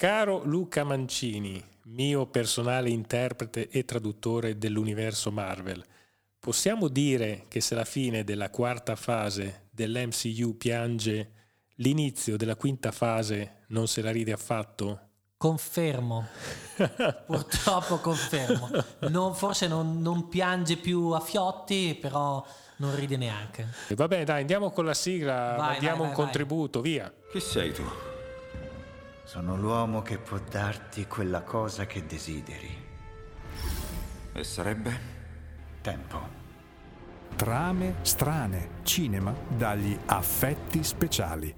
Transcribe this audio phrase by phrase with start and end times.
[0.00, 5.84] Caro Luca Mancini, mio personale interprete e traduttore dell'universo Marvel,
[6.38, 11.32] possiamo dire che se la fine della quarta fase dell'MCU piange,
[11.74, 15.00] l'inizio della quinta fase non se la ride affatto?
[15.36, 16.28] Confermo,
[17.26, 18.70] purtroppo confermo.
[19.00, 22.42] Non, forse non, non, piange più a fiotti, però
[22.76, 23.66] non ride neanche.
[23.90, 27.12] Va bene, dai, andiamo con la sigla, vai, diamo vai, un vai, contributo, via.
[27.30, 28.09] Chi sei tu?
[29.30, 32.68] Sono l'uomo che può darti quella cosa che desideri.
[34.32, 34.98] E sarebbe?
[35.80, 36.18] Tempo.
[37.36, 41.54] Trame strane, cinema dagli affetti speciali.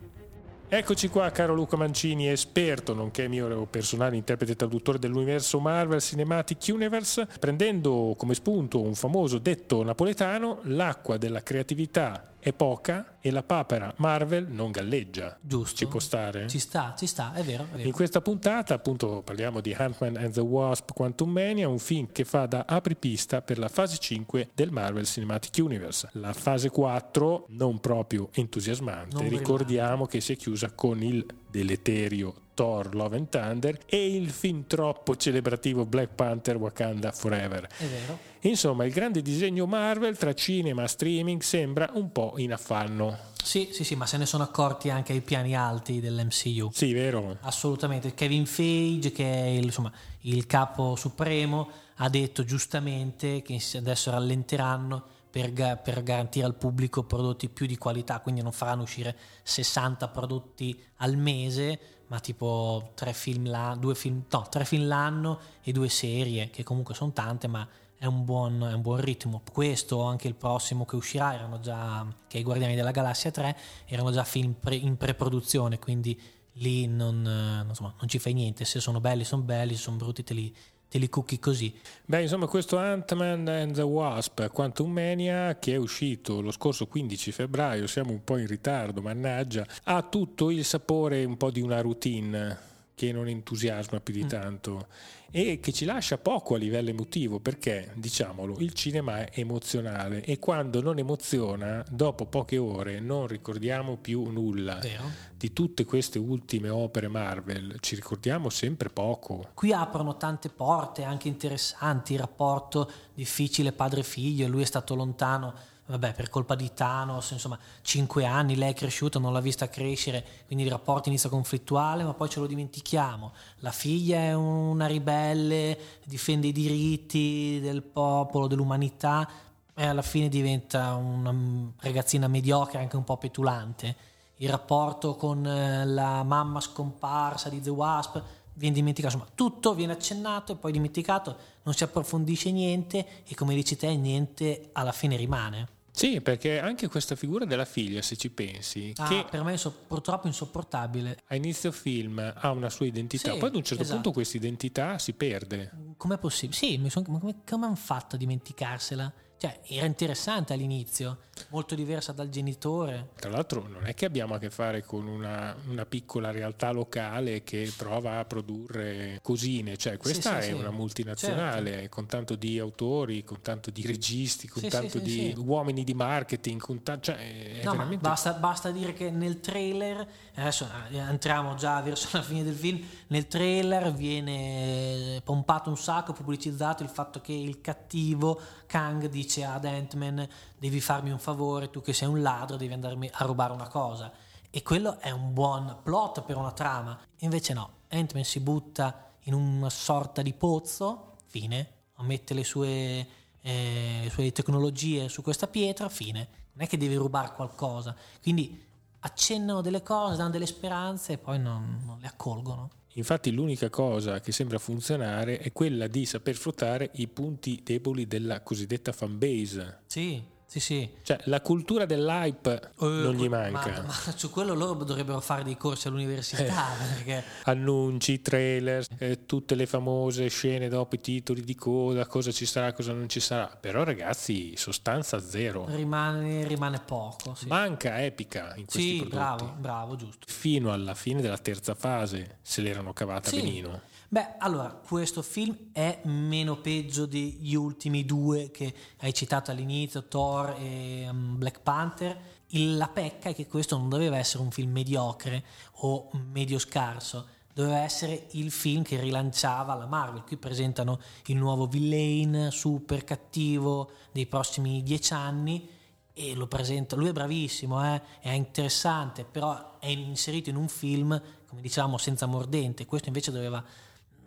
[0.69, 6.67] Eccoci qua, caro Luca Mancini, esperto, nonché mio personale interprete e traduttore dell'universo Marvel Cinematic
[6.69, 13.45] Universe, prendendo come spunto un famoso detto napoletano, l'acqua della creatività è poca e la
[13.45, 15.39] papera Marvel non galleggia.
[15.41, 15.77] Giusto.
[15.77, 16.49] Ci può stare?
[16.49, 17.69] Ci sta, ci sta, è vero.
[17.71, 17.87] È vero.
[17.87, 22.25] In questa puntata appunto parliamo di Ant-Man and the Wasp Quantum Mania, un film che
[22.25, 26.09] fa da apripista per la fase 5 del Marvel Cinematic Universe.
[26.15, 32.35] La fase 4 non proprio entusiasmante, non ricordiamo che si è chiusa con il deleterio
[32.55, 37.67] Thor Love and Thunder e il fin troppo celebrativo Black Panther Wakanda Forever.
[37.67, 38.19] È vero.
[38.41, 43.31] Insomma, il grande disegno Marvel tra cinema e streaming sembra un po' in affanno.
[43.43, 46.71] Sì, sì, sì, ma se ne sono accorti anche i piani alti dell'MCU.
[46.73, 47.39] Sì, vero.
[47.41, 48.15] Assolutamente.
[48.15, 55.05] Kevin Feige, che è il, insomma, il capo supremo, ha detto giustamente che adesso rallenteranno
[55.31, 60.79] per, per, garantire al pubblico prodotti più di qualità, quindi non faranno uscire 60 prodotti
[60.97, 61.79] al mese,
[62.13, 66.95] ma tipo tre film, la, film, no, tre film l'anno e due serie, che comunque
[66.95, 69.41] sono tante, ma è un, buon, è un buon ritmo.
[69.51, 73.31] Questo o anche il prossimo che uscirà, erano già, che è i Guardiani della Galassia
[73.31, 76.21] 3, erano già film pre, in pre-produzione, quindi
[76.57, 80.23] lì non, insomma, non ci fai niente, se sono belli sono belli, se sono brutti
[80.23, 80.55] te li,
[80.93, 81.73] te li cucchi così.
[82.05, 87.33] Beh, insomma, questo Ant-Man and the Wasp Quantum Mania che è uscito lo scorso 15
[87.33, 91.81] febbraio, siamo un po' in ritardo, mannaggia, ha tutto il sapore un po' di una
[91.81, 94.29] routine che non entusiasma più di mm.
[94.29, 94.87] tanto
[95.35, 100.39] e che ci lascia poco a livello emotivo perché, diciamolo, il cinema è emozionale e
[100.39, 104.75] quando non emoziona, dopo poche ore non ricordiamo più nulla.
[104.77, 105.31] Vero.
[105.37, 109.49] Di tutte queste ultime opere Marvel ci ricordiamo sempre poco.
[109.55, 115.55] Qui aprono tante porte anche interessanti, il rapporto difficile padre-figlio, lui è stato lontano
[115.93, 120.25] vabbè, per colpa di Thanos, insomma, cinque anni, lei è cresciuta, non l'ha vista crescere,
[120.47, 123.33] quindi il rapporto inizia conflittuale, ma poi ce lo dimentichiamo.
[123.59, 129.29] La figlia è una ribelle, difende i diritti del popolo, dell'umanità,
[129.75, 131.35] e alla fine diventa una
[131.81, 133.97] ragazzina mediocre, anche un po' petulante.
[134.37, 138.21] Il rapporto con eh, la mamma scomparsa di The Wasp
[138.55, 143.55] viene dimenticato, insomma, tutto viene accennato e poi dimenticato, non si approfondisce niente e come
[143.55, 145.81] dici te, niente alla fine rimane.
[145.95, 149.57] Sì, perché anche questa figura della figlia, se ci pensi, ah, che per me è
[149.57, 151.19] so- purtroppo insopportabile.
[151.27, 154.01] A inizio film ha una sua identità, sì, poi ad un certo esatto.
[154.01, 155.71] punto questa identità si perde.
[155.99, 156.57] Com'è possibile?
[156.57, 159.13] Sì, son, come, come hanno fatto a dimenticarsela?
[159.37, 163.11] Cioè, era interessante all'inizio, molto diversa dal genitore.
[163.17, 167.43] Tra l'altro non è che abbiamo a che fare con una, una piccola realtà locale
[167.43, 170.75] che prova a produrre cosine, cioè questa sì, è sì, una sì.
[170.77, 171.89] multinazionale certo.
[171.91, 175.35] con tanto di autori, con tanto di registi, con Sì, tanto sì, di sì.
[175.39, 177.99] uomini di marketing, con ta- cioè No, veramente...
[178.09, 182.81] basta, basta dire che nel trailer, adesso eh, entriamo già verso la fine del film,
[183.09, 189.65] nel trailer viene pompato un sacco, pubblicizzato il fatto che il cattivo Kang dice ad
[189.65, 190.27] Ant-Man
[190.63, 194.13] devi farmi un favore, tu che sei un ladro devi andarmi a rubare una cosa.
[194.49, 196.97] E quello è un buon plot per una trama.
[197.19, 201.69] Invece no, Ant-Man si butta in una sorta di pozzo, fine,
[202.03, 203.07] mette le sue,
[203.41, 206.29] eh, le sue tecnologie su questa pietra, fine.
[206.53, 207.97] Non è che devi rubare qualcosa.
[208.21, 208.65] Quindi
[209.01, 212.71] accennano delle cose, danno delle speranze e poi non, non le accolgono.
[212.95, 218.43] Infatti l'unica cosa che sembra funzionare è quella di saper sfruttare i punti deboli della
[218.43, 219.81] cosiddetta fanbase.
[219.87, 220.91] Sì, sì, sì.
[221.01, 223.71] Cioè la cultura dell'hype non gli manca.
[223.81, 226.67] Ma, ma su quello loro dovrebbero fare dei corsi all'università.
[226.95, 232.45] Perché Annunci, trailer, eh, tutte le famose scene dopo i titoli di coda, cosa ci
[232.45, 233.47] sarà, cosa non ci sarà.
[233.59, 235.65] Però ragazzi, sostanza zero.
[235.71, 237.35] rimane, rimane poco.
[237.35, 239.15] Sì, Manca epica in questi Sì, prodotti.
[239.17, 240.27] bravo, bravo, giusto.
[240.27, 243.37] Fino alla fine della terza fase se l'erano cavata Sì.
[243.41, 243.81] benino.
[244.13, 250.55] Beh, allora, questo film è meno peggio degli ultimi due che hai citato all'inizio, Thor
[250.59, 252.21] e um, Black Panther.
[252.49, 255.43] La pecca è che questo non doveva essere un film mediocre
[255.77, 260.25] o medio scarso, doveva essere il film che rilanciava la Marvel.
[260.25, 265.67] Qui presentano il nuovo villain super cattivo dei prossimi dieci anni
[266.13, 266.97] e lo presenta.
[266.97, 268.03] Lui è bravissimo, eh?
[268.21, 272.85] è interessante, però è inserito in un film, come diciamo, senza mordente.
[272.85, 273.65] Questo invece doveva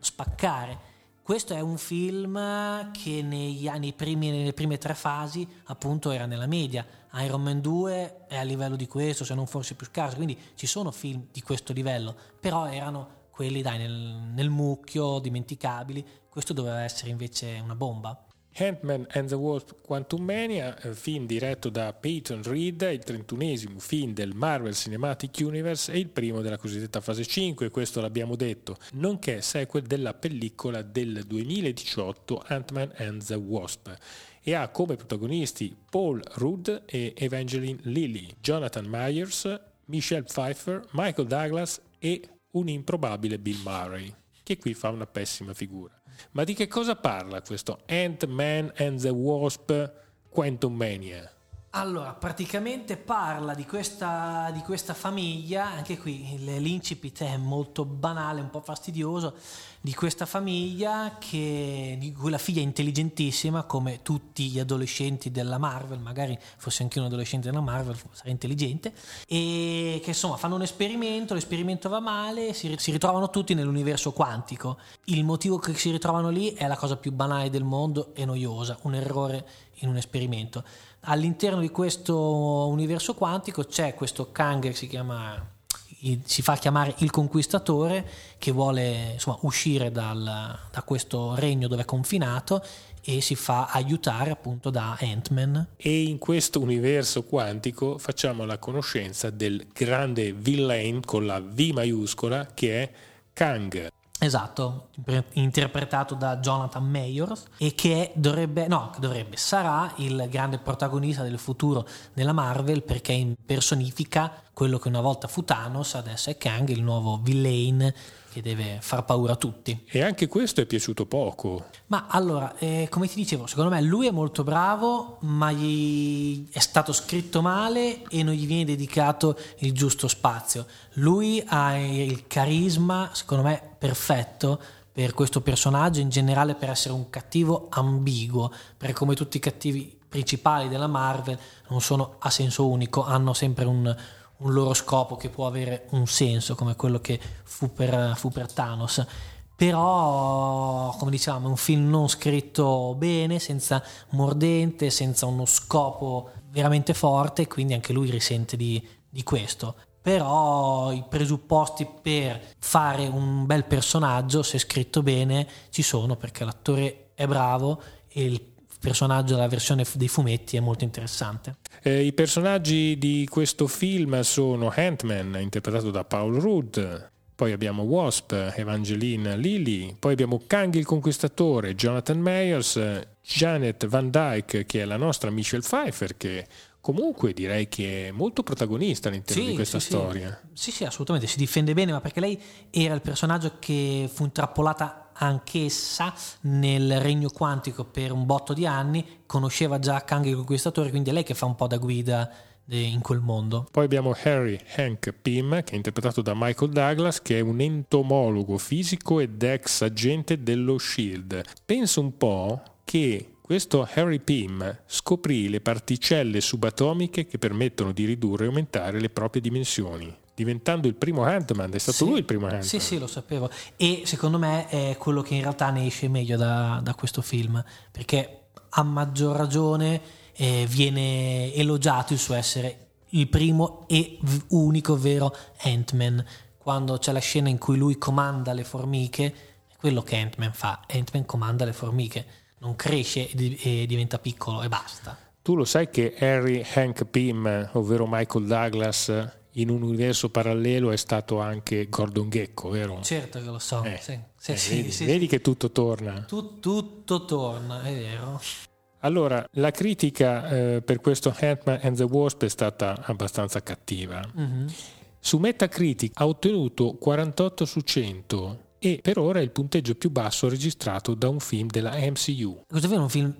[0.06, 0.94] spaccare.
[1.22, 6.46] Questo è un film che negli anni primi, nelle prime tre fasi appunto era nella
[6.46, 6.86] media.
[7.16, 10.68] Iron Man 2 è a livello di questo, se non forse più scarso, quindi ci
[10.68, 16.06] sono film di questo livello, però erano quelli dai nel, nel mucchio, dimenticabili.
[16.30, 18.24] Questo doveva essere invece una bomba.
[18.57, 24.13] Ant-Man and the Wasp Quantum Mania, eh, film diretto da Peyton Reed, il trentunesimo film
[24.13, 29.42] del Marvel Cinematic Universe e il primo della cosiddetta fase 5, questo l'abbiamo detto, nonché
[29.42, 33.94] sequel della pellicola del 2018 Ant-Man and the Wasp
[34.42, 41.81] e ha come protagonisti Paul Rudd e Evangeline Lilly, Jonathan Myers, Michelle Pfeiffer, Michael Douglas
[42.00, 44.13] e un improbabile Bill Murray,
[44.44, 45.95] che qui fa una pessima figura.
[46.32, 49.72] Ma di che cosa parla questo Ant-Man and the Wasp
[50.30, 51.35] Quantum Mania?
[51.77, 58.50] Allora, praticamente parla di questa, di questa famiglia, anche qui l'incipit è molto banale, un
[58.50, 59.33] po' fastidioso,
[59.81, 65.57] di questa famiglia che, di cui la figlia è intelligentissima, come tutti gli adolescenti della
[65.57, 68.94] Marvel, magari fosse anche un adolescente della Marvel, sarà intelligente,
[69.27, 74.77] e che insomma fanno un esperimento, l'esperimento va male, si, si ritrovano tutti nell'universo quantico.
[75.04, 78.77] Il motivo che si ritrovano lì è la cosa più banale del mondo e noiosa,
[78.83, 79.45] un errore
[79.80, 80.63] in un esperimento
[81.01, 85.54] all'interno di questo universo quantico c'è questo Kang che si chiama
[86.24, 88.07] si fa chiamare il conquistatore
[88.38, 90.24] che vuole insomma, uscire dal,
[90.72, 92.63] da questo regno dove è confinato
[93.01, 95.68] e si fa aiutare appunto da Ant-Man.
[95.77, 102.48] E in questo universo quantico facciamo la conoscenza del grande villain con la V maiuscola
[102.54, 102.92] che è
[103.33, 103.89] Kang.
[104.25, 104.88] Esatto,
[105.33, 111.88] interpretato da Jonathan Mayors e che dovrebbe, no, dovrebbe, sarà il grande protagonista del futuro
[112.12, 117.19] della Marvel perché impersonifica quello che una volta fu Thanos, adesso è Kang, il nuovo
[117.22, 117.94] villain
[118.31, 119.84] che deve far paura a tutti.
[119.86, 121.66] E anche questo è piaciuto poco.
[121.88, 126.60] Ma allora, eh, come ti dicevo, secondo me lui è molto bravo, ma gli è
[126.60, 130.66] stato scritto male e non gli viene dedicato il giusto spazio.
[130.94, 134.58] Lui ha il carisma, secondo me, perfetto
[134.90, 140.00] per questo personaggio, in generale per essere un cattivo ambiguo, perché come tutti i cattivi
[140.08, 141.38] principali della Marvel
[141.68, 143.94] non sono a senso unico, hanno sempre un
[144.38, 148.52] un loro scopo che può avere un senso come quello che fu per, fu per
[148.52, 149.06] Thanos.
[149.56, 156.94] Però come diciamo è un film non scritto bene senza mordente senza uno scopo veramente
[156.94, 159.76] forte quindi anche lui risente di, di questo.
[160.02, 167.12] Però i presupposti per fare un bel personaggio se scritto bene ci sono perché l'attore
[167.16, 168.55] è bravo e il
[168.86, 171.56] personaggio della versione dei fumetti è molto interessante.
[171.82, 176.80] Eh, I personaggi di questo film sono Ant-Man, interpretato da Paul Rudd,
[177.34, 182.80] poi abbiamo Wasp, Evangeline Lilly, poi abbiamo Kang il Conquistatore, Jonathan Mayers,
[183.22, 186.46] Janet Van Dyke, che è la nostra Michelle Pfeiffer, che
[186.80, 190.40] comunque direi che è molto protagonista all'interno sì, di questa sì, storia.
[190.54, 190.72] Sì.
[190.72, 192.40] sì, sì, assolutamente, si difende bene, ma perché lei
[192.70, 199.24] era il personaggio che fu intrappolata anch'essa nel regno quantico per un botto di anni,
[199.25, 202.30] conosceva già Kang il Conquistatore, quindi è lei che fa un po' da guida
[202.68, 203.68] in quel mondo.
[203.72, 208.58] Poi abbiamo Harry Hank Pym, che è interpretato da Michael Douglas, che è un entomologo
[208.58, 211.44] fisico ed ex agente dello Shield.
[211.63, 218.46] Penso un po' che questo Harry Pym scoprì le particelle subatomiche che permettono di ridurre
[218.46, 222.46] e aumentare le proprie dimensioni diventando il primo Ant-Man, è stato sì, lui il primo
[222.46, 222.63] Ant-Man.
[222.63, 223.50] Sì, sì, lo sapevo.
[223.77, 227.63] E secondo me è quello che in realtà ne esce meglio da, da questo film,
[227.89, 230.01] perché a maggior ragione
[230.34, 236.24] eh, viene elogiato il suo essere il primo e unico vero Ant-Man.
[236.58, 239.34] Quando c'è la scena in cui lui comanda le formiche,
[239.68, 240.82] è quello che Ant-Man fa.
[240.88, 242.25] Ant-Man comanda le formiche,
[242.60, 245.18] non cresce e diventa piccolo e basta.
[245.42, 250.98] Tu lo sai che Harry Hank Pym, ovvero Michael Douglas, in un universo parallelo è
[250.98, 253.00] stato anche Gordon Gecko, vero?
[253.02, 253.84] Certo che lo so.
[253.84, 256.24] Eh, sì, sì, eh, sì, vedi, vedi, che tutto torna.
[256.24, 258.42] Tut, tutto torna, è vero.
[259.00, 264.22] Allora, la critica eh, per questo Ant-Man and the Wasp è stata abbastanza cattiva.
[264.38, 264.68] Mm-hmm.
[265.20, 270.50] Su Metacritic ha ottenuto 48 su 100 e per ora è il punteggio più basso
[270.50, 272.64] registrato da un film della MCU.
[272.68, 273.36] Questo film è un film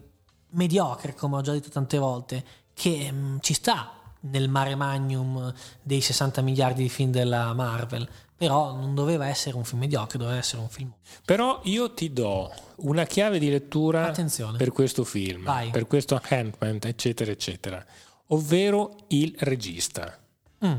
[0.52, 2.44] mediocre, come ho già detto tante volte,
[2.74, 8.08] che mh, mm, ci sta nel mare magnum dei 60 miliardi di film della Marvel,
[8.36, 10.92] però non doveva essere un film mediocre, doveva essere un film.
[11.24, 14.58] Però io ti do una chiave di lettura Attenzione.
[14.58, 15.70] per questo film, Vai.
[15.70, 17.84] per questo Handman, eccetera, eccetera,
[18.28, 20.18] ovvero il regista.
[20.66, 20.76] Mm.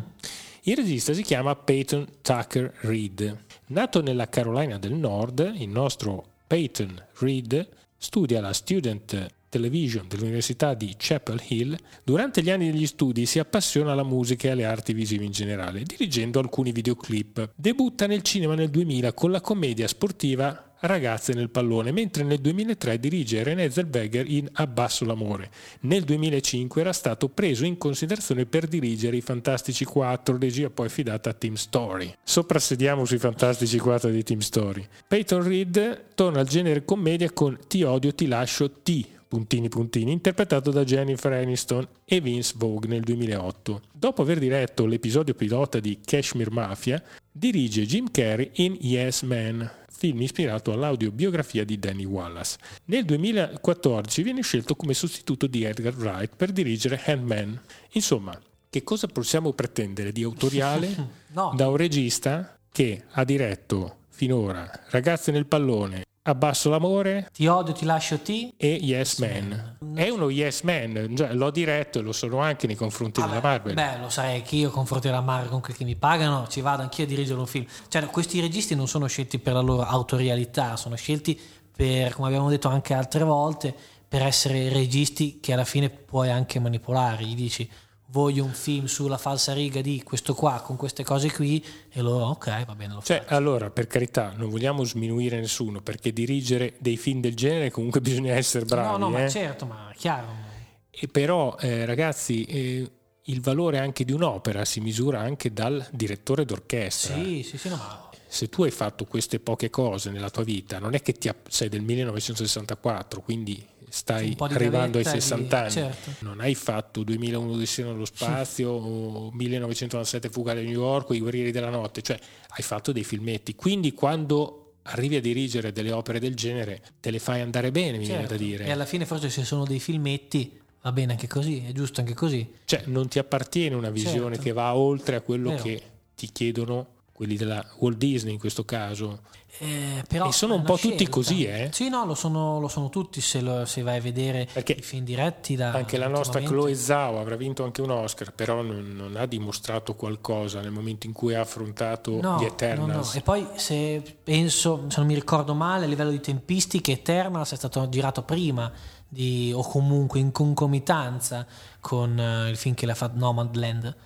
[0.63, 3.45] Il regista si chiama Peyton Tucker Reed.
[3.69, 10.95] Nato nella Carolina del Nord, il nostro Peyton Reed studia alla Student Television dell'Università di
[10.97, 11.77] Chapel Hill.
[12.05, 15.83] Durante gli anni degli studi si appassiona alla musica e alle arti visive in generale,
[15.83, 17.53] dirigendo alcuni videoclip.
[17.55, 23.01] Debutta nel cinema nel 2000 con la commedia sportiva Ragazze nel pallone, mentre nel 2003
[23.01, 25.51] dirige René Zellweger in Abbasso l'amore.
[25.81, 31.31] Nel 2005 era stato preso in considerazione per dirigere i Fantastici 4, regia poi affidata
[31.31, 32.13] a Team Story.
[32.23, 34.87] Soprassediamo sui Fantastici 4 di Team Story.
[35.07, 40.71] Peyton Reed torna al genere commedia con Ti odio, ti lascio, ti puntini puntini, interpretato
[40.71, 43.83] da Jennifer Aniston e Vince Vogue nel 2008.
[43.93, 50.21] Dopo aver diretto l'episodio pilota di Kashmir Mafia, dirige Jim Carrey in Yes Man, film
[50.23, 52.57] ispirato all'audiobiografia di Danny Wallace.
[52.87, 57.61] Nel 2014 viene scelto come sostituto di Edgar Wright per dirigere Handman.
[57.93, 61.53] Insomma, che cosa possiamo pretendere di autoriale No.
[61.55, 67.85] da un regista che ha diretto finora Ragazze nel pallone, Abbasso l'amore Ti odio, ti
[67.85, 68.53] lascio ti.
[68.57, 69.79] e Yes Man.
[69.95, 73.75] È uno Yes Man, cioè, l'ho diretto e lo sono anche nei confronti della Marvel.
[73.75, 76.83] Beh, lo sai che io confronto la Marvel con quelli che mi pagano, ci vado
[76.83, 77.65] anch'io a dirigere un film.
[77.87, 81.41] Cioè, questi registi non sono scelti per la loro autorialità, sono scelti
[81.77, 83.73] per, come abbiamo detto anche altre volte,
[84.09, 87.23] per essere registi che alla fine puoi anche manipolare.
[87.25, 87.71] Gli dici
[88.09, 92.27] voglio un film sulla falsa riga di questo qua con queste cose qui e loro
[92.27, 93.35] ok va bene lo Cioè, faccio.
[93.35, 98.35] allora, per carità, non vogliamo sminuire nessuno, perché dirigere dei film del genere comunque bisogna
[98.35, 98.89] essere bravi.
[98.93, 99.29] no no ma eh.
[99.31, 100.45] certo ma chiaro
[100.91, 102.91] E però, eh, ragazzi, eh,
[103.25, 107.15] il valore anche di un'opera si misura anche dal direttore d'orchestra.
[107.17, 110.79] sì sì sì no, ma Se tu hai fatto queste poche cose nella tua vita,
[110.79, 113.65] non è che ti sei del 1964, quindi
[113.97, 115.71] stai arrivando ai gavetta di- 60 anni.
[115.71, 116.11] certo.
[116.21, 121.21] Non hai fatto 2001 Odissea nello spazio o 1997 Fuga da New York o I
[121.21, 123.55] guerrieri della notte, cioè hai fatto dei filmetti.
[123.55, 128.05] Quindi quando arrivi a dirigere delle opere del genere, te le fai andare bene, mi
[128.05, 128.35] viene certo.
[128.37, 128.65] da dire.
[128.67, 132.15] e alla fine forse se sono dei filmetti va bene anche così è giusto anche
[132.15, 134.43] così Cioè, non ti appartiene una visione Certo.
[134.43, 135.63] che va oltre a quello Vero.
[135.65, 135.83] che
[136.15, 136.87] ti chiedono
[137.17, 139.21] quelli della Walt Disney in questo caso.
[139.59, 141.11] Eh, E sono un po' tutti scelta.
[141.11, 141.71] così, eh?
[141.73, 144.83] Sì, no, lo sono, lo sono tutti se, lo- se vai a vedere Perché i
[144.83, 146.43] film diretti da Anche la nostra.
[146.43, 151.07] Chloe Zhao avrà vinto anche un Oscar, però non, non ha dimostrato qualcosa nel momento
[151.07, 153.15] in cui ha affrontato No, gli no, Eternals.
[153.15, 153.19] no.
[153.19, 157.57] E poi se penso, se non mi ricordo male, a livello di tempistiche, Eternals è
[157.57, 158.71] stato girato prima
[159.09, 161.47] di, o comunque in concomitanza
[161.81, 163.97] con eh, il film che l'ha fatto Nomadland.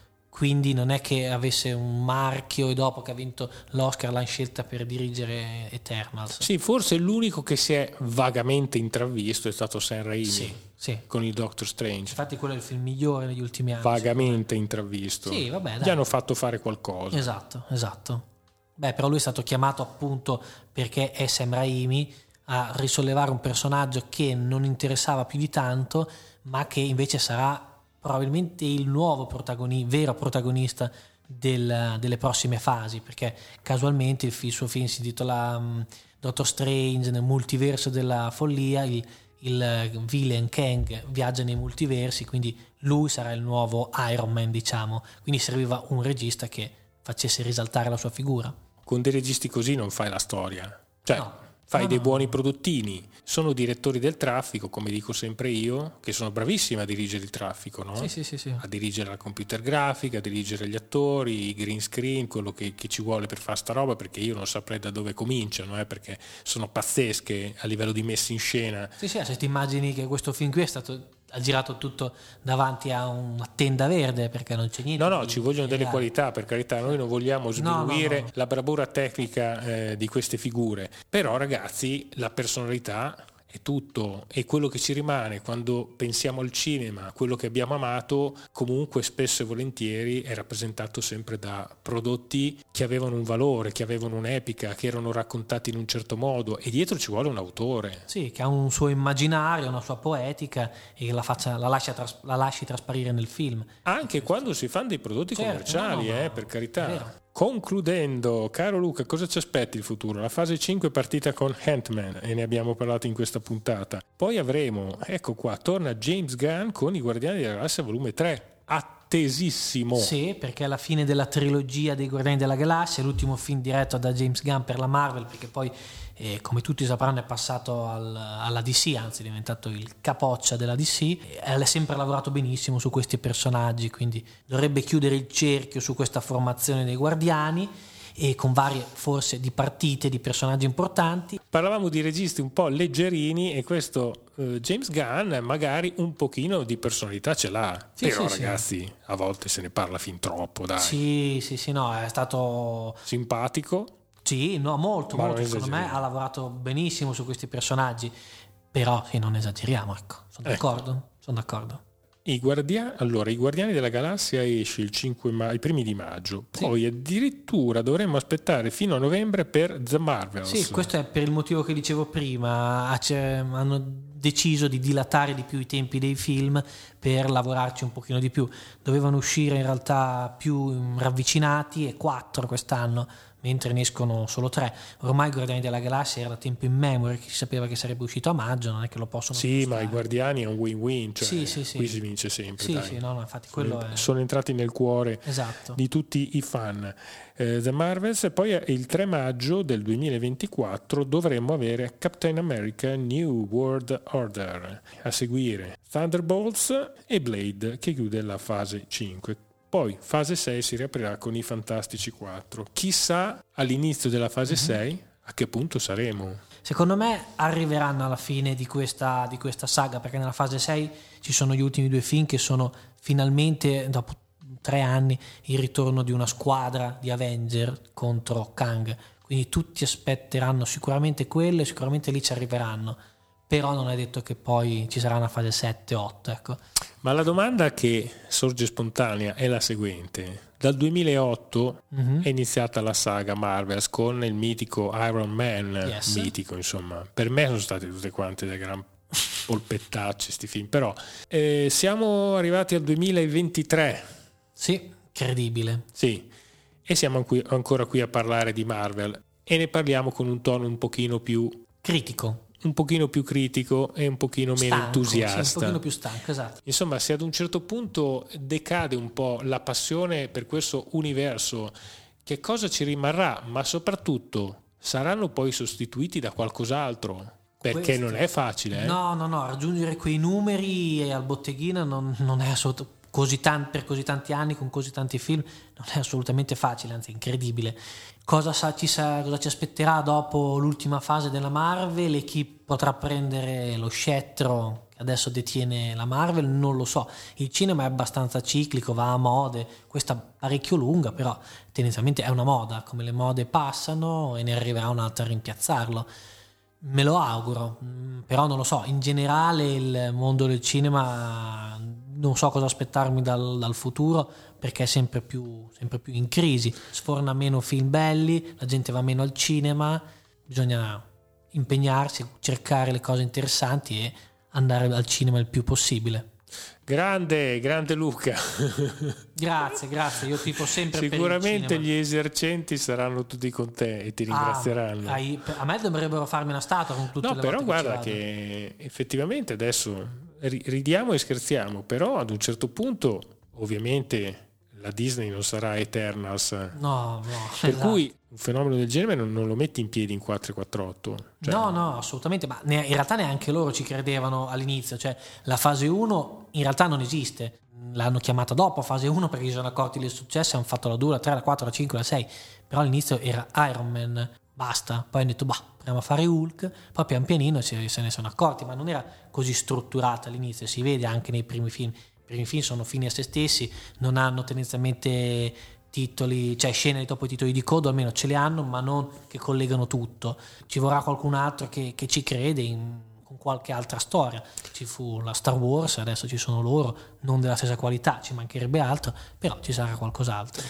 [0.40, 4.64] Quindi non è che avesse un marchio e dopo che ha vinto l'Oscar l'hanno scelta
[4.64, 6.40] per dirigere Eternals.
[6.40, 10.54] Sì, forse l'unico che si è vagamente intravisto è stato Sam Raimi sì.
[10.74, 10.98] sì.
[11.06, 12.08] con il Doctor Strange.
[12.08, 13.82] Infatti quello è il film migliore negli ultimi anni.
[13.82, 15.30] Vagamente intravisto.
[15.30, 15.86] Sì, vabbè, dai.
[15.86, 17.18] Gli hanno fatto fare qualcosa.
[17.18, 18.22] Esatto, esatto.
[18.76, 20.42] Beh, però lui è stato chiamato appunto
[20.72, 26.10] perché è Sam Raimi a risollevare un personaggio che non interessava più di tanto,
[26.44, 27.69] ma che invece sarà
[28.00, 30.90] probabilmente il nuovo protagoni- vero protagonista
[31.26, 35.84] del- delle prossime fasi, perché casualmente il, il suo film si intitola um,
[36.18, 39.02] Doctor Strange nel multiverso della follia, il,
[39.40, 45.04] il villain Kang viaggia nei multiversi, quindi lui sarà il nuovo Iron Man, diciamo.
[45.22, 46.70] Quindi serviva un regista che
[47.02, 48.52] facesse risaltare la sua figura.
[48.84, 50.78] Con dei registi così non fai la storia.
[51.02, 51.32] Cioè, No.
[51.70, 53.08] Fai No, dei buoni produttini.
[53.22, 57.84] Sono direttori del traffico, come dico sempre io, che sono bravissimi a dirigere il traffico,
[57.84, 57.94] no?
[57.94, 58.52] Sì, sì, sì, sì.
[58.58, 62.88] a dirigere la computer grafica, a dirigere gli attori, i green screen, quello che, che
[62.88, 66.18] ci vuole per fare sta roba, perché io non saprei da dove cominciano, eh, perché
[66.42, 68.90] sono pazzesche a livello di messa in scena.
[68.96, 72.90] Sì, sì, se ti immagini che questo film qui è stato ha girato tutto davanti
[72.90, 75.02] a una tenda verde perché non c'è niente.
[75.02, 78.28] No, no, ci vogliono delle qualità, per carità, noi non vogliamo No, no, sminuire no.
[78.34, 83.16] la bravura tecnica eh, di queste figure, però ragazzi, la personalità
[83.50, 88.36] è tutto e quello che ci rimane quando pensiamo al cinema, quello che abbiamo amato,
[88.52, 94.16] comunque spesso e volentieri è rappresentato sempre da prodotti che avevano un valore, che avevano
[94.16, 98.02] un'epica, che erano raccontati in un certo modo e dietro ci vuole un autore.
[98.04, 101.92] Sì, che ha un suo immaginario, una sua poetica e che la, faccia- la lascia
[101.92, 103.64] tras- la lasci trasparire nel film.
[103.82, 107.18] Anche quando si fanno dei prodotti Certo, commerciali, no, no, eh, per carità.
[107.32, 110.20] Concludendo, caro Luca, cosa ci aspetti il futuro?
[110.20, 114.00] La fase 5 è partita con Ant-Man e ne abbiamo parlato in questa puntata.
[114.16, 118.44] Poi avremo, ecco qua, torna James Gunn con I Guardiani della Galassia volume 3.
[118.66, 119.96] A attesissimo.
[119.96, 124.12] Sì, perché è la fine della trilogia dei Guardiani della Galassia, l'ultimo film diretto da
[124.12, 125.70] James Gunn per la Marvel, perché poi,
[126.22, 130.74] eh, come tutti sapranno, è passato al- alla DC, anzi è diventato il capoccia della
[130.76, 131.00] DC.
[131.00, 136.20] E ha sempre lavorato benissimo su questi personaggi, quindi dovrebbe chiudere il cerchio su questa
[136.20, 137.66] formazione dei Guardiani
[138.14, 141.40] e con varie forse di partite di personaggi importanti.
[141.48, 146.76] Parlavamo di registi un po' leggerini e questo eh, James Gunn magari un pochino di
[146.76, 147.78] personalità ce l'ha.
[147.94, 148.42] Sì, Però sì, sì.
[148.42, 150.80] ragazzi, a volte se ne parla fin troppo, dai.
[150.80, 153.86] Sì, sì, sì, no, è stato Simpatico,
[154.30, 155.44] Sì, no, molto, Ma molto.
[155.44, 158.12] Secondo me ha lavorato benissimo su questi personaggi.
[158.70, 160.16] Però sì, non esageriamo, ecco.
[160.28, 160.66] Sono Ecco.
[160.68, 161.08] d'accordo.
[161.18, 161.80] Sono d'accordo.
[162.22, 166.44] I Guardiani, allora, i Guardiani della Galassia esce il 5 ma- i primi di maggio,
[166.52, 166.64] Sì.
[166.64, 170.48] poi addirittura dovremmo aspettare fino a novembre per The Marvels.
[170.54, 172.96] Sì, questo è per il motivo che dicevo prima.
[173.10, 176.62] Hanno deciso di dilatare di più i tempi dei film
[176.98, 178.46] per lavorarci un pochino di più.
[178.82, 183.08] Dovevano uscire in realtà più mm, ravvicinati e quattro quest'anno,
[183.42, 184.74] mentre ne escono solo tre.
[185.00, 188.30] Ormai Guardiani della Galassia era da tempo in memoria, che si sapeva che sarebbe uscito
[188.30, 189.84] a maggio, non è che lo possono Sì, ma spostare.
[189.84, 191.76] i Guardiani è un win-win, cioè Sì, sì, sì.
[191.76, 192.64] qui si vince sempre.
[192.64, 192.84] Sì, dai.
[192.84, 193.96] sì, no, no, infatti quello è...
[193.96, 195.74] Sono entrati nel cuore Esatto.
[195.74, 196.92] di tutti i fan.
[197.36, 203.46] Eh, The Marvels e poi il 3 maggio del 2024 dovremmo avere Captain America New
[203.50, 209.36] World Order, a seguire Thunderbolts e Blade che chiude la fase 5.
[209.70, 212.66] Poi fase 6 si riaprirà con i Fantastici 4.
[212.72, 216.38] Chissà all'inizio della fase 6 a che punto saremo.
[216.60, 221.32] Secondo me arriveranno alla fine di questa, di questa saga, perché nella fase 6 ci
[221.32, 224.12] sono gli ultimi due film che sono finalmente, dopo
[224.60, 228.96] tre anni, il ritorno di una squadra di Avenger contro Kang.
[229.22, 232.96] Quindi tutti aspetteranno sicuramente quello e sicuramente lì ci arriveranno.
[233.46, 236.30] Però non è detto che poi ci sarà una fase 7-8.
[236.30, 236.56] Ecco.
[237.02, 240.48] Ma la domanda che sorge spontanea è la seguente.
[240.58, 242.22] Dal 2008 Mhm.
[242.22, 246.16] è iniziata la saga Marvels con il mitico Iron Man, Yes.
[246.16, 247.02] mitico insomma.
[247.12, 248.84] Per me sono state tutte quante dei gran
[249.46, 250.92] polpettacci sti film, però
[251.26, 254.02] eh, siamo arrivati al 2023,
[254.52, 255.84] Sì, credibile.
[255.92, 256.28] sì,
[256.84, 260.66] e siamo qui- ancora qui a parlare di Marvel e ne parliamo con un tono
[260.66, 261.48] un pochino più,
[261.80, 262.48] Critico.
[262.62, 265.40] Un pochino più critico e un pochino meno Stanco, sì, entusiasta.
[265.40, 266.60] un pochino più stanco, esatto.
[266.64, 271.70] Insomma, se ad un certo punto decade un po' la passione per questo universo,
[272.22, 273.42] che cosa ci rimarrà?
[273.46, 277.38] Ma soprattutto saranno poi sostituiti da qualcos'altro?
[277.60, 278.86] Perché Questo- non è facile, eh?
[278.86, 283.84] No, no, no, raggiungere quei numeri al botteghino non, non è assolutamente così tan- per
[283.84, 287.76] così tanti anni con così tanti film non è assolutamente facile, anzi incredibile.
[288.24, 292.92] Cosa, sa- ci, sa- cosa ci aspetterà dopo l'ultima fase della Marvel e chi potrà
[292.92, 296.46] prendere lo scettro che adesso detiene la Marvel?
[296.46, 297.10] Non lo so.
[297.36, 301.36] Il cinema è abbastanza ciclico, va a mode, questa parecchio lunga, però
[301.72, 306.06] tendenzialmente è una moda, come le mode passano e ne arriverà un'altra a rimpiazzarlo.
[306.82, 311.78] Me lo auguro, mm, però non lo so, in generale il mondo del cinema
[312.20, 316.72] non so cosa aspettarmi dal, dal futuro perché è sempre più, sempre più in crisi,
[316.90, 320.00] sforna meno film belli, la gente va meno al cinema,
[320.44, 321.02] bisogna
[321.52, 324.12] impegnarsi, cercare le cose interessanti e
[324.50, 326.28] andare al cinema il più possibile.
[326.84, 328.34] Grande, grande Luca.
[329.32, 334.26] Grazie, grazie, io tifo sempre Sicuramente gli esercenti saranno tutti con te e ti Ah,
[334.26, 335.10] ringrazieranno.
[335.10, 338.02] ai- a me dovrebbero farmi una statua con tutte No, le però guarda vado.
[338.02, 340.08] che effettivamente adesso
[340.40, 343.20] ridiamo e scherziamo, però ad un certo punto
[343.56, 344.48] ovviamente
[344.80, 346.52] la Disney non sarà Eternals.
[346.78, 347.22] No, no.
[347.60, 347.88] Per esatto.
[347.88, 351.24] cui un fenomeno del genere non, non lo metti in piedi in 448.
[351.40, 355.56] Cioè, no, no, assolutamente, ma ne- in realtà neanche loro ci credevano all'inizio, cioè la
[355.56, 357.60] fase 1 in realtà non esiste,
[357.92, 361.10] l'hanno chiamata dopo fase 1 perché si sono accorti del successo, hanno fatto la 2,
[361.10, 362.26] la 3, la 4, la 5, la 6,
[362.68, 367.04] però all'inizio era Iron Man, basta, poi hanno detto bah, proviamo a fare Hulk, poi
[367.06, 371.06] pian pianino se, se ne sono accorti, ma non era così strutturata all'inizio, si vede
[371.06, 375.54] anche nei primi film, i primi film sono fini a se stessi, non hanno tendenzialmente
[375.88, 379.38] titoli, cioè scene dopo i titoli di coda, almeno ce le hanno, ma non che
[379.38, 380.36] collegano tutto.
[380.66, 384.42] Ci vorrà qualcun altro che, che ci crede in- con qualche altra storia.
[384.72, 388.78] Ci fu la Star Wars, adesso ci sono loro, non della stessa qualità, ci mancherebbe
[388.78, 390.62] altro, però ci sarà qualcos'altro.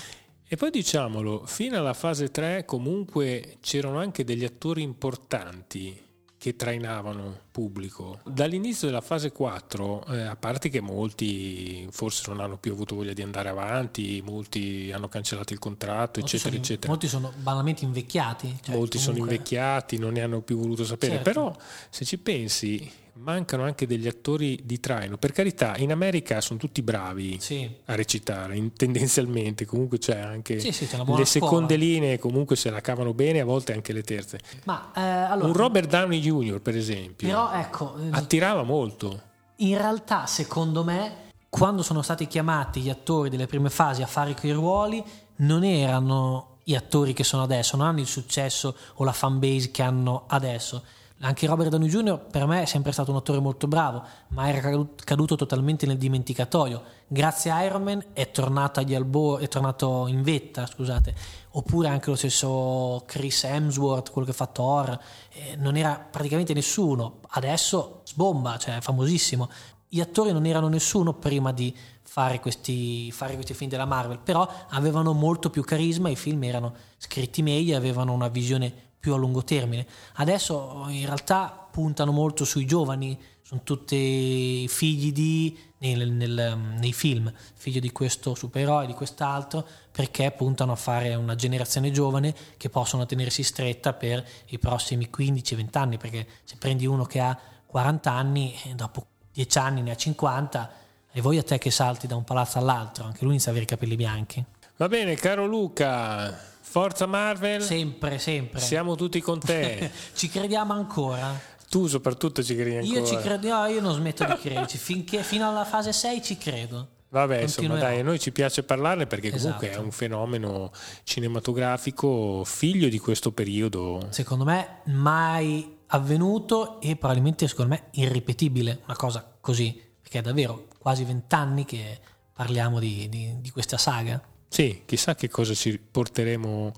[0.52, 5.96] E poi diciamolo, fino alla fase 3 comunque c'erano anche degli attori importanti
[6.36, 8.18] che trainavano pubblico.
[8.24, 13.12] Dall'inizio della fase 4, eh, a parte che molti forse non hanno più avuto voglia
[13.12, 16.88] di andare avanti, molti hanno cancellato il contratto, Molti eccetera, sono, eccetera.
[16.90, 18.56] molti sono banalmente invecchiati.
[18.62, 21.30] cioè, molti sono comunque- invecchiati, non ne hanno più voluto sapere, Certo.
[21.30, 21.56] però
[21.90, 25.16] se ci pensi, mancano anche degli attori di traino.
[25.18, 27.68] Per carità, in America sono tutti bravi Sì.
[27.86, 31.24] a recitare, in- tendenzialmente, comunque c'è anche Sì, sì, c'è le scuola.
[31.24, 34.38] seconde linee, comunque se la cavano bene, a volte anche le terze.
[34.64, 39.20] Ma eh, allora, Un Robert Downey Jr., per esempio, però ecco, eh, attirava molto.
[39.56, 44.34] in realtà secondo me quando sono stati chiamati gli attori delle prime fasi a fare
[44.34, 45.02] quei ruoli
[45.36, 49.82] non erano gli attori che sono adesso, non hanno il successo o la fanbase che
[49.82, 50.82] hanno adesso.
[51.22, 52.18] Anche Robert Downey Jr.
[52.18, 55.98] per me è sempre stato un attore molto bravo, ma era cadu- caduto totalmente nel
[55.98, 56.82] dimenticatoio.
[57.06, 61.14] Grazie a Iron Man è tornato albori, è tornato in vetta, scusate.
[61.50, 64.98] Oppure anche lo stesso Chris Hemsworth, quello che fa Thor,
[65.32, 67.18] eh, non era praticamente nessuno.
[67.28, 69.50] Adesso sbomba, cioè è famosissimo.
[69.88, 74.48] Gli attori non erano nessuno prima di fare questi, fare questi film della Marvel, però
[74.70, 79.42] avevano molto più carisma, i film erano scritti meglio, avevano una visione più a lungo
[79.42, 79.86] termine.
[80.16, 87.32] Adesso in realtà puntano molto sui giovani, sono tutti figli di, nel- nel- nei film,
[87.54, 93.06] figli di questo supereroe, di quest'altro, perché puntano a fare una generazione giovane che possono
[93.06, 97.36] tenersi stretta per i prossimi 15-20 anni, perché se prendi uno che ha
[97.66, 100.72] 40 anni, e dopo 10 anni ne ha 50,
[101.10, 103.64] e voi a te che salti da un palazzo all'altro, anche lui inizia a avere
[103.66, 104.44] i capelli bianchi.
[104.76, 108.60] Va bene, caro Luca, forza Marvel, Sempre, sempre.
[108.60, 109.90] siamo tutti con te.
[110.14, 111.48] Ci crediamo ancora?
[111.68, 112.98] tu soprattutto ci credi ancora.
[112.98, 116.36] Io ci credo, no, io non smetto di crederci, finché fino alla fase 6 ci
[116.36, 116.88] credo.
[117.10, 119.80] Vabbè, insomma, dai, a noi ci piace parlarne perché comunque Esatto.
[119.80, 120.72] è un fenomeno
[121.04, 124.04] cinematografico figlio di questo periodo.
[124.10, 130.66] Secondo me mai avvenuto e probabilmente secondo me irripetibile, una cosa così, perché è davvero
[130.78, 131.98] quasi vent'anni che
[132.32, 134.20] parliamo di, di- di questa saga.
[134.52, 136.72] Sì, chissà che cosa ci porteremo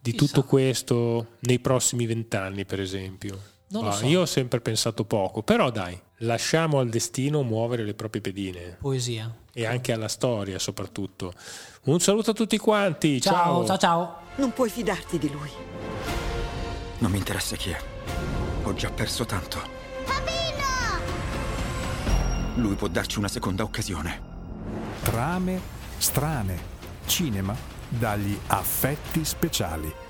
[0.00, 0.24] di Chissà.
[0.24, 3.38] tutto questo nei prossimi vent'anni, per esempio.
[3.68, 4.06] Non lo Ah, so.
[4.06, 9.30] Io ho sempre pensato poco, però dai, lasciamo al destino muovere le proprie pedine Poesia.
[9.52, 11.34] e anche alla storia soprattutto.
[11.84, 14.16] Un saluto a tutti quanti, Ciao, ciao, ciao.
[14.36, 15.50] Non puoi fidarti di lui.
[17.00, 17.78] Non mi interessa chi è.
[18.62, 19.76] Ho già perso tanto.
[22.54, 24.20] Lui può darci una seconda occasione.
[25.02, 25.60] Trame
[25.98, 26.76] strane.
[27.08, 27.56] Cinema
[27.88, 30.07] dagli affetti speciali.